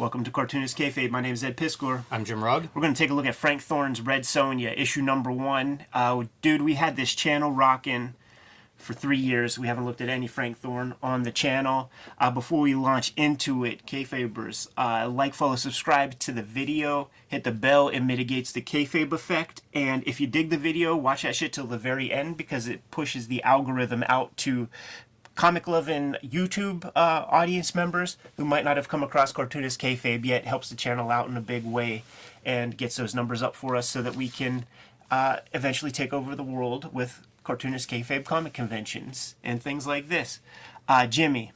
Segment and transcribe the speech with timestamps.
[0.00, 1.10] Welcome to Cartoonist Kayfabe.
[1.10, 2.04] My name is Ed Piskor.
[2.10, 2.70] I'm Jim Rugg.
[2.72, 5.84] We're going to take a look at Frank Thorne's Red Sonja, issue number one.
[5.92, 8.14] Uh, dude, we had this channel rocking
[8.78, 9.58] for three years.
[9.58, 11.90] We haven't looked at any Frank Thorne on the channel.
[12.18, 17.44] Uh, before we launch into it, Kayfabers, uh, like, follow, subscribe to the video, hit
[17.44, 17.88] the bell.
[17.88, 19.60] It mitigates the Kayfabe effect.
[19.74, 22.90] And if you dig the video, watch that shit till the very end because it
[22.90, 24.70] pushes the algorithm out to
[25.40, 30.44] comic loving YouTube uh, audience members who might not have come across Cartoonist Kayfabe yet
[30.44, 32.02] helps the channel out in a big way
[32.44, 34.66] and gets those numbers up for us so that we can
[35.10, 40.40] uh, eventually take over the world with Cartoonist Kayfabe comic conventions and things like this.
[40.86, 41.52] Uh, Jimmy,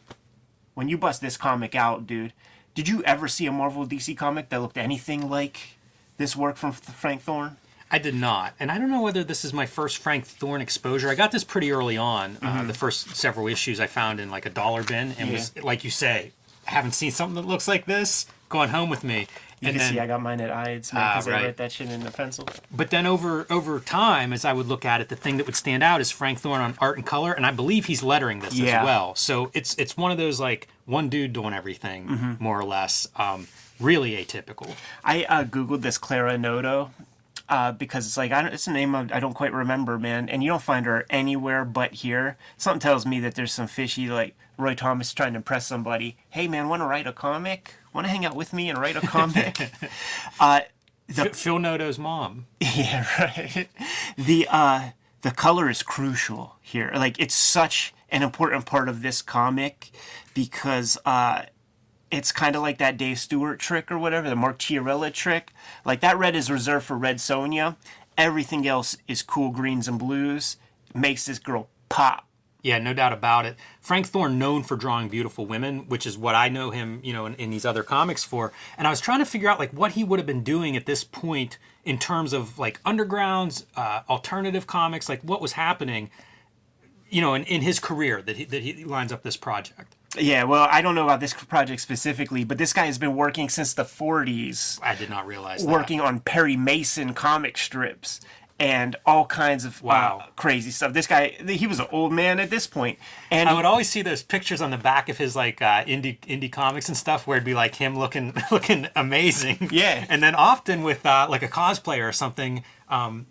[0.73, 2.33] when you bust this comic out, dude,
[2.75, 5.77] did you ever see a Marvel DC comic that looked anything like
[6.17, 7.59] this work from Frank Thorne?
[7.95, 11.09] I did not, and I don't know whether this is my first Frank Thorne exposure.
[11.09, 12.39] I got this pretty early on.
[12.43, 12.67] Uh, Mm-hmm.
[12.67, 15.91] the first several issues I found in like a dollar bin, and was like you
[15.91, 16.33] say,
[16.67, 18.27] I haven't seen something that looks like this.
[18.49, 19.27] Going home with me,
[19.61, 21.45] You and can see I got mine at Eide's man, Ah, because I right.
[21.45, 22.49] write that shit in a pencil.
[22.71, 25.57] but then over over time, as I would look at it, the thing that would
[25.57, 28.55] stand out is Frank Thorne on art and color, and I believe he's lettering this
[28.55, 28.81] Yeah.
[28.81, 29.15] as well.
[29.15, 32.33] So it's it's one of those like one dude doing everything Mm-hmm.
[32.47, 33.07] more or less.
[33.17, 33.47] Um,
[33.81, 34.71] really atypical.
[35.05, 36.91] I uh, googled this Clara Noto
[37.49, 40.29] uh, because it's like I don't, it's a name I I don't quite remember, man,
[40.29, 42.37] and you don't find her anywhere but here.
[42.57, 46.17] Something tells me that there's some fishy like Roy Thomas trying to impress somebody.
[46.31, 47.75] Hey, man, want to write a comic?
[47.93, 49.71] Want to hang out with me and write a comic?
[50.41, 50.61] uh,
[51.09, 52.47] F- Phil Noto's mom.
[52.61, 53.69] yeah, right.
[54.17, 54.91] The uh,
[55.23, 56.91] the color is crucial here.
[56.95, 59.91] Like it's such an important part of this comic
[60.35, 61.43] because uh,
[62.15, 65.53] it's kind of like that Dave Stewart trick or whatever, the Mark Chiarello trick.
[65.85, 67.77] Like that red is reserved for Red Sonja.
[68.17, 70.57] Everything else is cool greens and blues.
[70.95, 72.27] Makes this girl pop.
[72.63, 73.57] Yeah, no doubt about it.
[73.81, 77.27] Frank Thorne, known for drawing beautiful women, which is what I know him, you know,
[77.27, 78.53] in, in these other comics for.
[78.79, 80.87] And I was trying to figure out like what he would have been doing at
[80.87, 86.11] this point in terms of like undergrounds, uh, alternative comics, like what was happening,
[87.11, 89.95] you know, in, in his career that he that he lines up this project.
[90.19, 93.49] Yeah, well, I don't know about this project specifically, but this guy has been working
[93.49, 94.79] since the 40s.
[94.83, 95.71] I did not realize that.
[95.73, 98.21] working on Perry Mason comic strips
[98.61, 100.21] and all kinds of Wow.
[100.23, 100.93] uh, crazy stuff.
[100.93, 104.01] This guy, he was an old man at this point, and I would always see
[104.03, 107.37] those pictures on the back of his like uh, indie indie comics and stuff, where
[107.37, 109.69] it'd be like him looking looking amazing.
[109.73, 110.07] Yeah.
[110.09, 113.27] and then often with uh, like a cosplayer or something, um,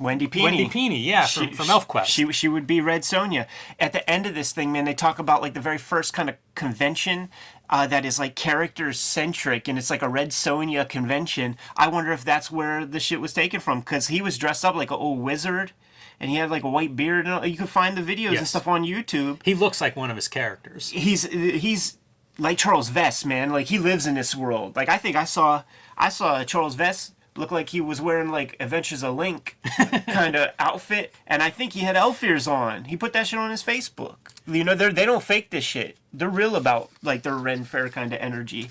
[0.00, 0.42] Wendy Pini.
[0.42, 2.06] Wendy Pini, yeah, from, She- from ElfQuest.
[2.06, 3.46] She she would be Red Sonja.
[3.78, 6.28] At the end of this thing, man, they talk about like the very first kind
[6.30, 7.28] of convention
[7.68, 11.56] uh, that is like character centric, and it's like a Red Sonja convention.
[11.76, 14.74] I wonder if that's where the shit was taken from, because he was dressed up
[14.74, 15.72] like an old wizard,
[16.18, 17.26] and he had like a white beard.
[17.26, 19.40] And all- you can find the videos and stuff on YouTube.
[19.44, 20.90] He looks like one of his characters.
[20.90, 21.98] he's he's
[22.38, 23.50] like Charles Vess, man.
[23.50, 24.74] Like he lives in this world.
[24.76, 25.62] Like I think I saw
[25.98, 29.56] I saw Charles Vess look like he was wearing like Adventures of Link
[30.06, 32.84] kind of outfit, and I think he had elf ears on.
[32.84, 34.16] He put that shit on his Facebook.
[34.46, 35.96] You know, they they don't fake this shit.
[36.12, 38.70] They're real about like their Ren Fair kind of energy.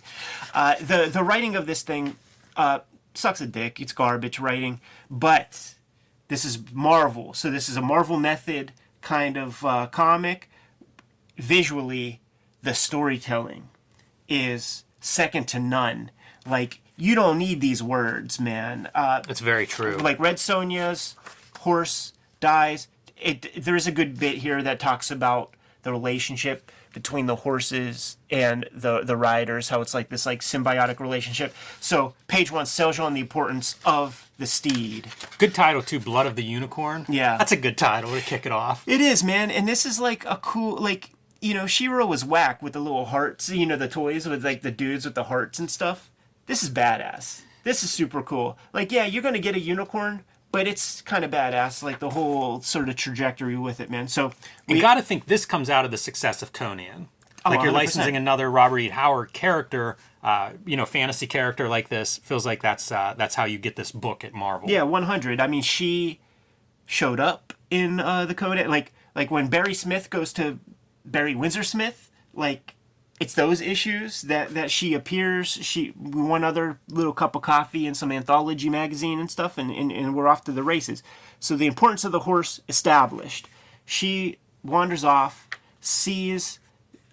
[0.54, 2.16] Uh, the the writing of this thing
[2.56, 2.80] uh,
[3.14, 3.80] sucks a dick.
[3.80, 5.76] It's garbage writing, but
[6.28, 8.72] this is Marvel, so this is a Marvel method
[9.02, 10.50] kind of uh, comic
[11.40, 12.20] visually
[12.62, 13.70] the storytelling
[14.28, 16.12] is second to none
[16.46, 19.98] like you don't need these words man uh, It's very true.
[19.98, 21.16] like red sonja's
[21.60, 22.88] horse dies
[23.20, 28.18] it there is a good bit here that talks about the relationship between the horses
[28.32, 32.98] and the the riders how it's like this like symbiotic relationship so page one sells
[32.98, 35.08] you on the importance of the steed
[35.38, 37.06] good title too, Blood of the Unicorn.
[37.10, 37.38] Yeah.
[37.38, 38.84] that's a good title to kick it off.
[38.88, 41.12] It is, man, and this is like a cool, like
[41.42, 44.62] you know, Shiro was whack with the little hearts, you know, the toys with like
[44.62, 46.10] the dudes with the hearts and stuff.
[46.50, 47.42] This is badass.
[47.64, 48.58] This is super cool.
[48.74, 51.84] Like, yeah, you're gonna get a unicorn, but it's kind of badass.
[51.84, 54.08] Like the whole sort of trajectory with it, man.
[54.08, 54.32] So
[54.68, 57.08] You we got to think this comes out of the success of Conan.
[57.46, 58.90] Oh, Like you're licensing another Robert E.
[58.90, 62.18] Howard character, uh, you know, fantasy character like this.
[62.18, 64.72] Feels like that's uh, that's how you get this book at Marvel.
[64.72, 65.40] Yeah, 100.
[65.40, 66.20] I mean, she
[66.88, 68.72] showed up in uh, the Conan.
[68.72, 70.58] Like, like when Barry Smith goes to
[71.06, 72.74] Barry Windsor Smith, like
[73.20, 75.48] it's those issues that that she appears.
[75.50, 79.92] She one other little cup of coffee and some anthology magazine and stuff, and, and
[79.92, 81.04] and we're off to the races.
[81.40, 83.48] So the importance of the horse established.
[83.86, 85.48] She wanders off,
[85.82, 86.60] sees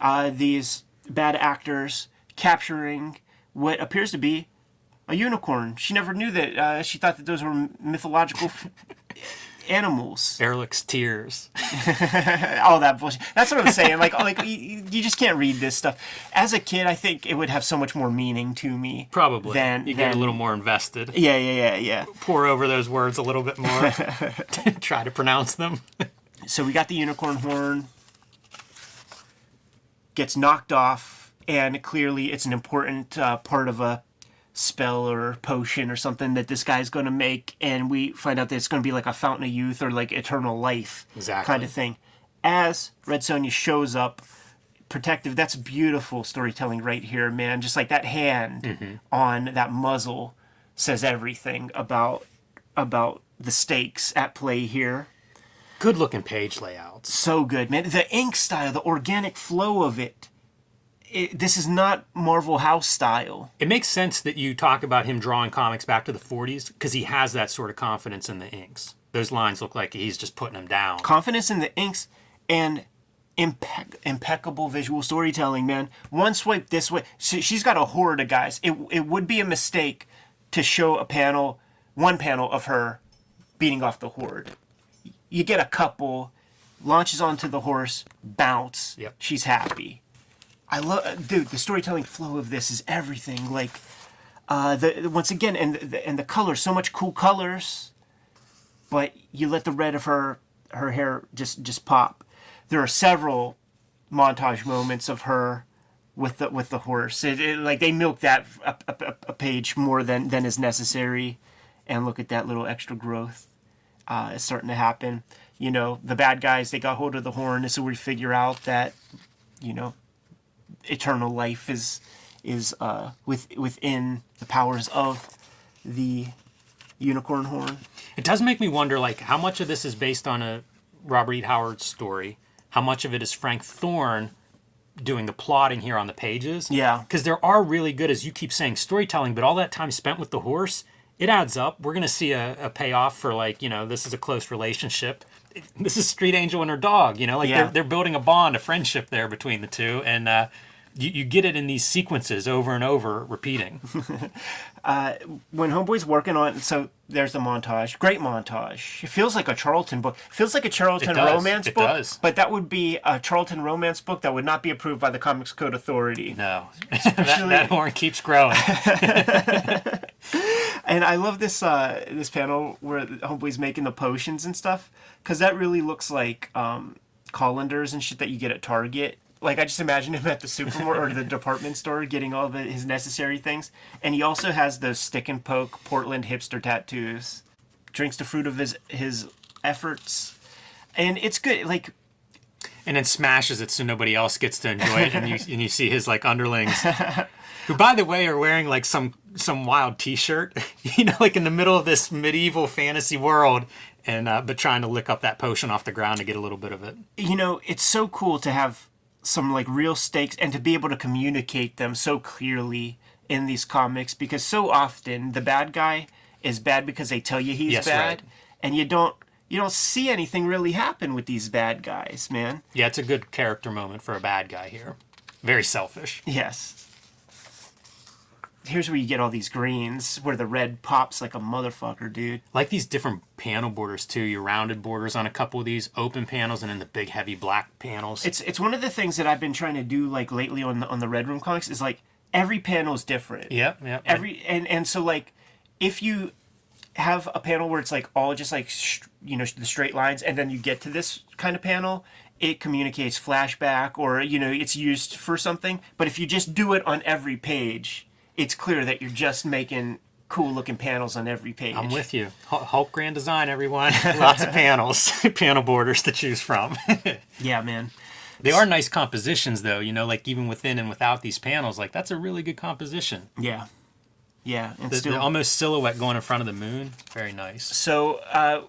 [0.00, 3.18] uh, these bad actors capturing
[3.52, 4.48] what appears to be
[5.08, 5.76] a unicorn.
[5.76, 6.56] She never knew that.
[6.56, 8.50] Uh, she thought that those were mythological.
[9.70, 10.38] animals.
[10.40, 11.50] Erlich's tears.
[12.62, 13.22] all that bullshit.
[13.34, 13.98] That's what I'm saying.
[13.98, 15.98] Like, like you, you just can't read this stuff.
[16.32, 19.08] As a kid, I think it would have so much more meaning to me.
[19.10, 19.54] Probably.
[19.54, 21.10] Than you get a little more invested.
[21.14, 22.04] Yeah, yeah, yeah, yeah.
[22.20, 23.90] Pour over those words a little bit more.
[24.80, 25.80] Try to pronounce them.
[26.46, 27.88] So we got the unicorn horn.
[30.14, 34.02] Gets knocked off, and clearly it's an important uh, part of a
[34.58, 38.48] spell or potion or something that this guy's going to make, and we find out
[38.48, 41.52] that it's going to be like a fountain of youth or like eternal life Exactly.
[41.52, 41.96] kind of thing.
[42.42, 44.22] As Red Sonja shows up,
[44.88, 45.36] protective.
[45.36, 47.60] That's beautiful storytelling right here, man.
[47.60, 48.94] Just like that hand mm-hmm.
[49.12, 50.34] on that muzzle
[50.74, 52.26] says everything about
[52.76, 55.08] about the stakes at play here
[55.78, 57.12] Good looking page layouts.
[57.12, 57.90] so good, man.
[57.90, 60.28] The ink style, the organic flow of it.
[61.16, 63.50] It this is not Marvel House style.
[63.58, 66.92] It makes sense that you talk about him drawing comics back to the 40s because
[66.92, 68.94] he has that sort of confidence in the inks.
[69.12, 71.00] Those lines look like he's just putting them down.
[71.00, 72.08] Confidence in the inks
[72.50, 72.84] and
[73.38, 75.88] impec- impeccable visual storytelling, man.
[76.10, 77.02] One swipe this way.
[77.16, 78.60] She, she's got a horde of guys.
[78.62, 80.06] It, it would be a mistake
[80.50, 81.58] to show a panel,
[81.94, 83.00] one panel of her
[83.58, 84.50] beating off the horde.
[85.30, 86.30] You get a couple,
[86.84, 88.96] launches onto the horse, bounce.
[88.98, 89.14] Yep.
[89.18, 90.02] She's happy.
[90.68, 91.48] I love, dude.
[91.48, 93.50] The storytelling flow of this is everything.
[93.52, 93.70] Like,
[94.48, 97.92] uh, the once again, and the, and the colors, so much cool colors,
[98.90, 100.38] but you let the red of her
[100.72, 102.24] her hair just just pop.
[102.68, 103.56] There are several
[104.12, 105.64] montage moments of her
[106.16, 107.22] with the with the horse.
[107.22, 111.38] It, it- like they milk that a, a, a page more than than is necessary,
[111.86, 113.46] and look at that little extra growth.
[114.08, 115.22] Uh, is starting to happen.
[115.58, 118.62] You know, the bad guys they got hold of the horn, so we figure out
[118.64, 118.92] that,
[119.60, 119.94] you know,
[120.84, 122.00] eternal life is
[122.44, 125.28] is uh, with within the powers of
[125.84, 126.26] the
[126.98, 127.78] unicorn horn.
[128.16, 130.62] It does make me wonder, like, how much of this is based on a
[131.04, 131.40] Robert E.
[131.42, 132.38] Howard story?
[132.70, 134.30] How much of it is Frank Thorne
[135.02, 136.70] doing the plotting here on the pages?
[136.70, 137.00] Yeah.
[137.00, 140.18] Because there are really good, as you keep saying, storytelling, but all that time spent
[140.18, 140.84] with the horse,
[141.18, 141.80] it adds up.
[141.80, 144.50] We're going to see a, a payoff for, like, you know, this is a close
[144.50, 145.24] relationship.
[145.80, 147.64] This is Street Angel and her dog, you know, like Yeah.
[147.64, 150.02] they're, they're building a bond, a friendship there between the two.
[150.04, 150.48] And, uh,
[150.96, 153.80] you, you get it in these sequences over and over, repeating.
[155.50, 157.98] when Homeboy's working on, so there's the montage.
[157.98, 159.04] Great montage.
[159.04, 160.16] It feels like a Charlton book.
[160.28, 161.34] It feels like a Charlton does.
[161.34, 161.86] romance It book.
[161.86, 162.18] does.
[162.20, 165.18] But that would be a Charlton romance book that would not be approved by the
[165.18, 166.34] Comics Code Authority.
[166.36, 168.56] No, that, that horn keeps growing.
[170.86, 174.88] And I love this uh, this panel where Homeboy's making the potions and stuff
[175.22, 176.96] because that really looks like um,
[177.32, 179.18] colanders and shit that you get at Target.
[179.46, 182.62] Like I just imagine him at the supermarket or the department store getting all the,
[182.62, 183.70] his necessary things.
[184.02, 187.44] And he also has those stick and poke Portland hipster tattoos.
[187.92, 189.28] Drinks the fruit of his his
[189.64, 190.38] efforts,
[190.96, 191.64] and it's good.
[191.64, 191.94] Like
[192.84, 195.68] and then smashes it so nobody else gets to enjoy it, and you and you
[195.68, 196.82] see his like underlings,
[197.66, 201.44] who by the way are wearing like some some wild T-shirt, you know, like in
[201.44, 203.64] the middle of this medieval fantasy world,
[204.06, 206.40] and uh, but trying to lick up that potion off the ground to get a
[206.40, 206.96] little bit of it.
[207.16, 208.88] you know, it's so cool to have
[209.26, 213.64] some like real stakes and to be able to communicate them so clearly in these
[213.64, 216.06] comics because so often the bad guy
[216.42, 218.22] is bad because they tell you he's Yes, bad right.
[218.62, 219.16] and you don't
[219.48, 222.62] you don't see anything really happen with these bad guys, man.
[222.74, 224.96] Yeah, it's a good character moment for a bad guy here.
[225.42, 226.20] Very selfish.
[226.26, 226.85] Yes.
[228.66, 232.42] Here's where you get all these greens where the red pops like a motherfucker, dude.
[232.52, 234.22] Like these different panel borders too.
[234.22, 237.34] Your rounded borders on a couple of these, open panels, and then the big heavy
[237.34, 238.24] black panels.
[238.24, 240.80] It's it's one of the things that I've been trying to do like lately on
[240.80, 242.00] the on the Red Room comics is like
[242.32, 243.52] every panel is different.
[243.52, 244.02] yep, yep.
[244.04, 245.32] every and and so like
[245.80, 246.32] if you
[246.96, 248.70] have a panel where it's like all just like
[249.24, 252.04] you know the straight lines and then you get to this kind of panel
[252.40, 256.72] it communicates flashback or you know it's used for something but if you just do
[256.72, 258.05] it on every page
[258.36, 262.26] it's clear that you're just making cool looking panels on every page I'm with you.
[262.48, 263.92] Hu- Hulk Grand Design, everyone.
[264.18, 266.76] Lots of panels, panel borders to choose from.
[267.40, 267.90] yeah man
[268.40, 269.78] They are nice compositions, though.
[269.80, 273.28] You know, like even within and without these panels, like that's a really good composition.
[273.38, 273.66] yeah
[274.44, 277.64] yeah and The, still the almost silhouette going in front of the moon, very nice.
[277.64, 278.62] So uh,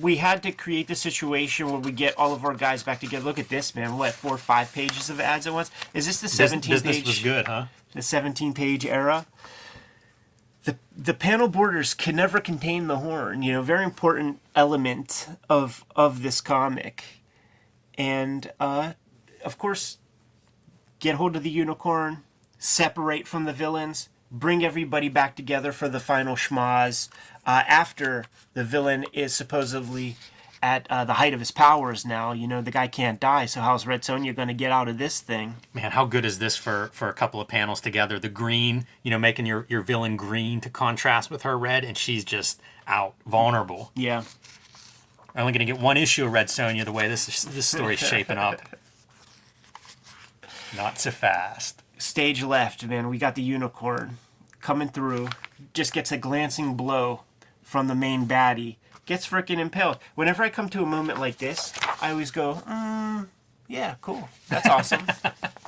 [0.00, 3.24] we had to create the situation where we get all of our guys back together.
[3.24, 3.98] Look at this, man!
[3.98, 5.70] What four or five pages of ads at once?
[5.94, 7.06] Is this the Bus- seventeen business page?
[7.06, 7.66] was good, huh?
[7.92, 9.26] The seventeen page era.
[10.64, 13.42] The the panel borders can never contain the horn.
[13.42, 17.02] You know, very important element of of this comic,
[17.98, 18.92] and uh,
[19.44, 19.98] of course,
[21.00, 22.22] get hold of the unicorn,
[22.58, 27.08] separate from the villains, bring everybody back together for the final schmaz
[27.46, 28.24] uh, after
[28.54, 30.16] the villain is supposedly
[30.62, 32.32] at uh, the height of his powers now.
[32.32, 34.96] You know, the guy can't die, so how's Red Sonja going to get out of
[34.96, 35.56] this thing?
[35.74, 38.18] Man, how good is this for for a couple of panels together?
[38.18, 41.96] The green, you know, making your your villain green to contrast with her red, and
[41.96, 43.90] she's just out vulnerable.
[43.94, 44.24] Yeah.
[45.34, 47.98] I'm only going to get one issue of Red Sonja the way this this story's
[47.98, 48.60] shaping up.
[50.76, 51.81] Not so fast.
[52.02, 53.08] Stage left, man.
[53.08, 54.18] We got the unicorn
[54.60, 55.28] coming through.
[55.72, 57.20] Just gets a glancing blow
[57.62, 58.74] from the main baddie.
[59.06, 59.98] Gets freaking impaled.
[60.16, 63.28] Whenever I come to a moment like this, I always go, mm,
[63.68, 64.28] yeah, cool.
[64.48, 65.06] That's awesome.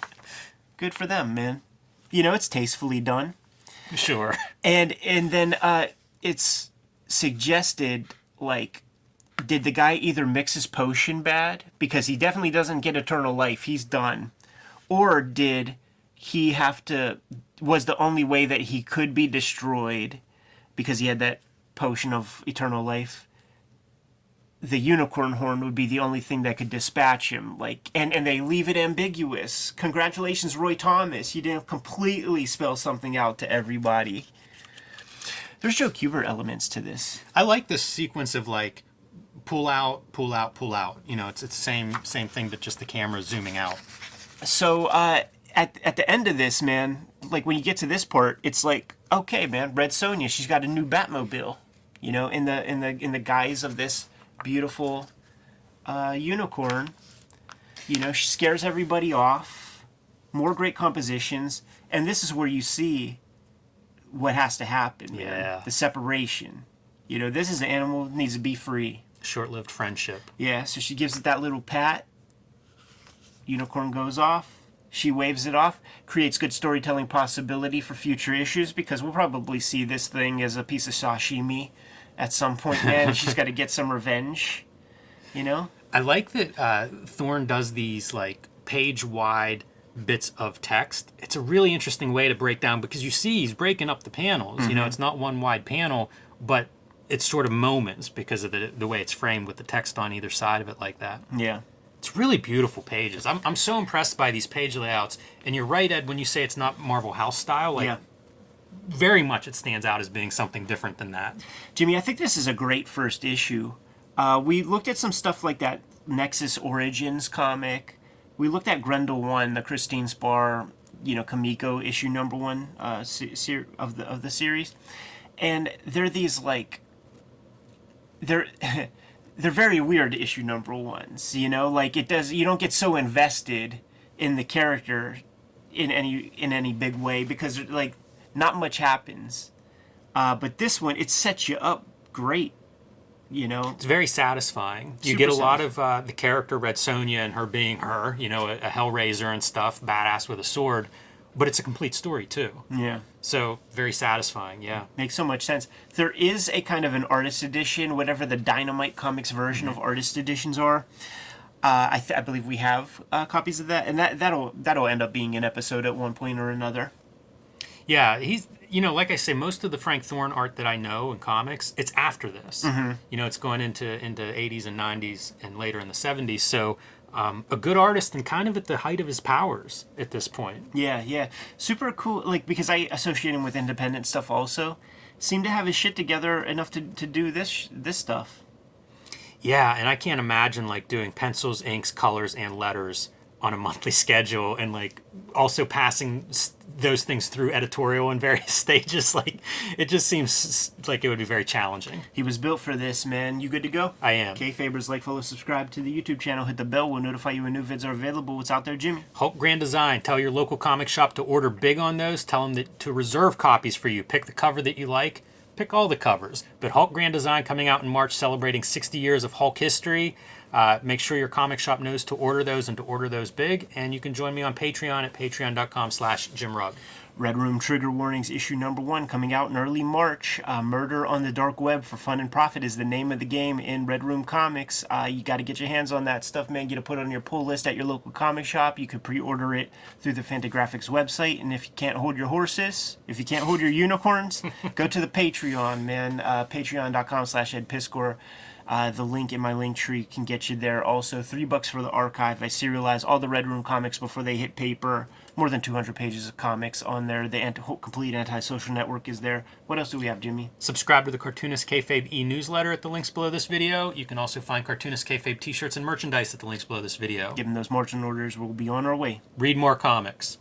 [0.76, 1.62] Good for them, man.
[2.10, 3.34] You know, it's tastefully done.
[3.94, 4.34] Sure.
[4.64, 5.86] And and then uh,
[6.20, 6.72] it's
[7.06, 8.82] suggested like
[9.46, 13.64] did the guy either mix his potion bad because he definitely doesn't get eternal life
[13.64, 14.32] he's done
[14.88, 15.76] or did
[16.25, 17.19] he have to
[17.61, 20.21] was the only way that he could be destroyed
[20.75, 21.40] because he had that
[21.75, 23.28] potion of eternal life
[24.62, 27.59] the unicorn horn would be the only thing that could dispatch him.
[27.59, 29.71] Like and and they leave it ambiguous.
[29.73, 31.35] Congratulations roy thomas.
[31.35, 34.25] You didn't completely spell something out to everybody.
[35.61, 37.21] There's joe kubert elements to this.
[37.35, 38.83] I like this sequence of like
[39.45, 41.02] pull out, pull out, pull out.
[41.07, 43.78] You know, it's it's the same same thing, but just the camera zooming out.
[44.43, 48.04] so uh at, at the end of this man like when you get to this
[48.04, 51.56] part it's like okay man red sonja she's got a new batmobile
[52.00, 54.08] you know in the in the in the guise of this
[54.42, 55.08] beautiful
[55.87, 56.90] uh unicorn
[57.87, 59.84] you know she scares everybody off
[60.32, 63.20] more great compositions and this is where you see
[64.11, 65.26] what has to happen man.
[65.26, 65.62] Yeah.
[65.64, 66.64] the separation
[67.08, 70.30] you know this is an animal that needs to be free Short-lived friendship.
[70.37, 72.06] Yeah, so she gives it that little pat.
[73.46, 74.54] Unicorn goes off.
[74.94, 75.80] She waves it off.
[76.06, 80.62] Creates good storytelling possibility for future issues because we'll probably see this thing as a
[80.62, 81.72] piece of sashimi
[82.16, 83.12] at some point, man.
[83.12, 84.64] She's got to get some revenge.
[85.34, 85.68] You know?
[85.92, 89.64] I like that uh, Thorne does these like page-wide
[90.06, 91.12] bits of text.
[91.18, 94.10] It's a really interesting way to break down because you see he's breaking up the
[94.10, 94.68] panels.
[94.68, 96.08] You know, it's not one wide panel,
[96.40, 96.68] but
[97.08, 100.12] it's sort of moments because of the the way it's framed with the text on
[100.12, 101.20] either side of it like that.
[101.36, 101.62] Yeah.
[102.04, 103.25] It's really beautiful pages.
[103.25, 105.16] I'm, I'm so impressed by these page layouts.
[105.46, 107.73] And you're right, Ed, when you say it's not Marvel House style.
[107.76, 107.96] Like, yeah.
[108.87, 111.42] very much it stands out as being something different than that.
[111.75, 113.73] Jimmy, I think this is a great first issue.
[114.18, 117.99] Uh, we looked at some stuff like that Nexus Origins comic.
[118.37, 120.68] We looked at Grendel One, the Christine Spar,
[121.02, 124.75] you know, Kamiko issue number one uh, se- ser- of the of the series,
[125.38, 126.82] and they're these like
[128.20, 128.49] they're
[129.36, 131.34] they're very weird issue number ones.
[131.34, 132.32] You know, like it does.
[132.32, 133.80] You don't get so invested
[134.18, 135.18] in the character
[135.72, 137.94] in any in any big way because like
[138.34, 139.52] not much happens.
[140.14, 142.52] Uh, but this one, it sets you up great.
[143.30, 144.98] You know, It's very satisfying.
[145.02, 148.28] You get a lot of uh, the character Red Sonja and her being her, you
[148.28, 150.88] know, a, a Hellraiser and stuff, badass with a sword,
[151.36, 152.62] but it's a complete story too.
[152.70, 153.00] yeah.
[153.20, 154.60] So very satisfying.
[154.62, 154.84] Yeah.
[154.98, 155.66] Makes so much sense.
[155.94, 160.16] There is a kind of an artist edition, whatever the Dynamite Comics version of artist
[160.18, 160.84] editions are.
[161.62, 164.86] Uh, I, th- I believe we have uh, copies of that, and that that'll that'll
[164.86, 166.92] end up being an episode at one point or another.
[167.86, 170.76] Yeah, he's you know, like I say, most of the Frank Thorne art that I
[170.76, 172.66] know in comics, it's after this.
[173.10, 176.40] You know, it's going into into 80s and 90s and later in the 70s.
[176.40, 176.76] So
[177.14, 180.28] um, a good artist and kind of at the height of his powers at this
[180.28, 180.66] point.
[180.75, 182.23] Yeah, yeah, super cool.
[182.26, 184.76] Like because I associate him with independent stuff also.
[185.18, 188.42] Seemed to have his shit together enough to, to do this this stuff.
[189.40, 193.11] Yeah, and I can't imagine like doing pencils, inks, colors, and letters
[193.44, 195.02] on a monthly schedule, and like
[195.34, 196.24] also passing
[196.78, 199.14] those things through editorial in various stages.
[199.14, 199.36] Like
[199.76, 202.00] it just seems like it would be very challenging.
[202.12, 203.40] He was built for this, man.
[203.40, 203.92] You good to go?
[204.00, 204.32] I am.
[204.32, 206.46] Okay, Fabers, like, follow, subscribe to the YouTube channel.
[206.46, 206.90] Hit the bell.
[206.90, 208.36] We'll notify you when new vids are available.
[208.36, 209.04] What's out there, Jimmy?
[209.14, 210.00] Hulk Grand Design.
[210.00, 212.24] Tell your local comic shop to order big on those.
[212.24, 214.02] Tell them that, to reserve copies for you.
[214.02, 215.22] Pick the cover that you like.
[215.56, 216.42] Pick all the covers.
[216.58, 220.16] But Hulk Grand Design coming out in March, celebrating 60 years of Hulk history.
[220.54, 223.66] Uh, make sure your comic shop knows to order those and to order those big.
[223.75, 226.75] And you can join me on Patreon at patreon.com slash Jim Rugg.
[227.16, 230.40] Red Room Trigger Warnings issue number one coming out in early March.
[230.44, 233.25] Uh, Murder on the Dark Web for Fun and Profit is the name of the
[233.25, 234.84] game in Red Room Comics.
[234.88, 236.68] Uh, you got to get your hands on that stuff, man.
[236.68, 238.78] Get it put on your pull list at your local comic shop.
[238.78, 239.70] You could pre order it
[240.00, 241.40] through the Fantagraphics website.
[241.40, 244.42] And if you can't hold your horses, if you can't hold your unicorns,
[244.76, 246.20] go to the Patreon, man.
[246.20, 248.16] Uh, Patreon.com slash Ed Piskor.
[248.66, 250.83] Uh, the link in my link tree can get you there.
[250.83, 252.42] Also, three bucks for the archive.
[252.42, 255.09] I serialize all the Red Room comics before they hit paper.
[255.37, 257.28] More than 200 pages of comics on there.
[257.28, 259.44] The anti- complete anti-social network is there.
[259.66, 260.50] What else do we have, Jimmy?
[260.59, 263.92] Subscribe to the Cartoonist Kayfabe e-newsletter at the links below this video.
[263.92, 267.35] You can also find Cartoonist Kayfabe t-shirts and merchandise at the links below this video.
[267.35, 269.21] Given those margin orders, we'll be on our way.
[269.37, 270.38] Read more comics.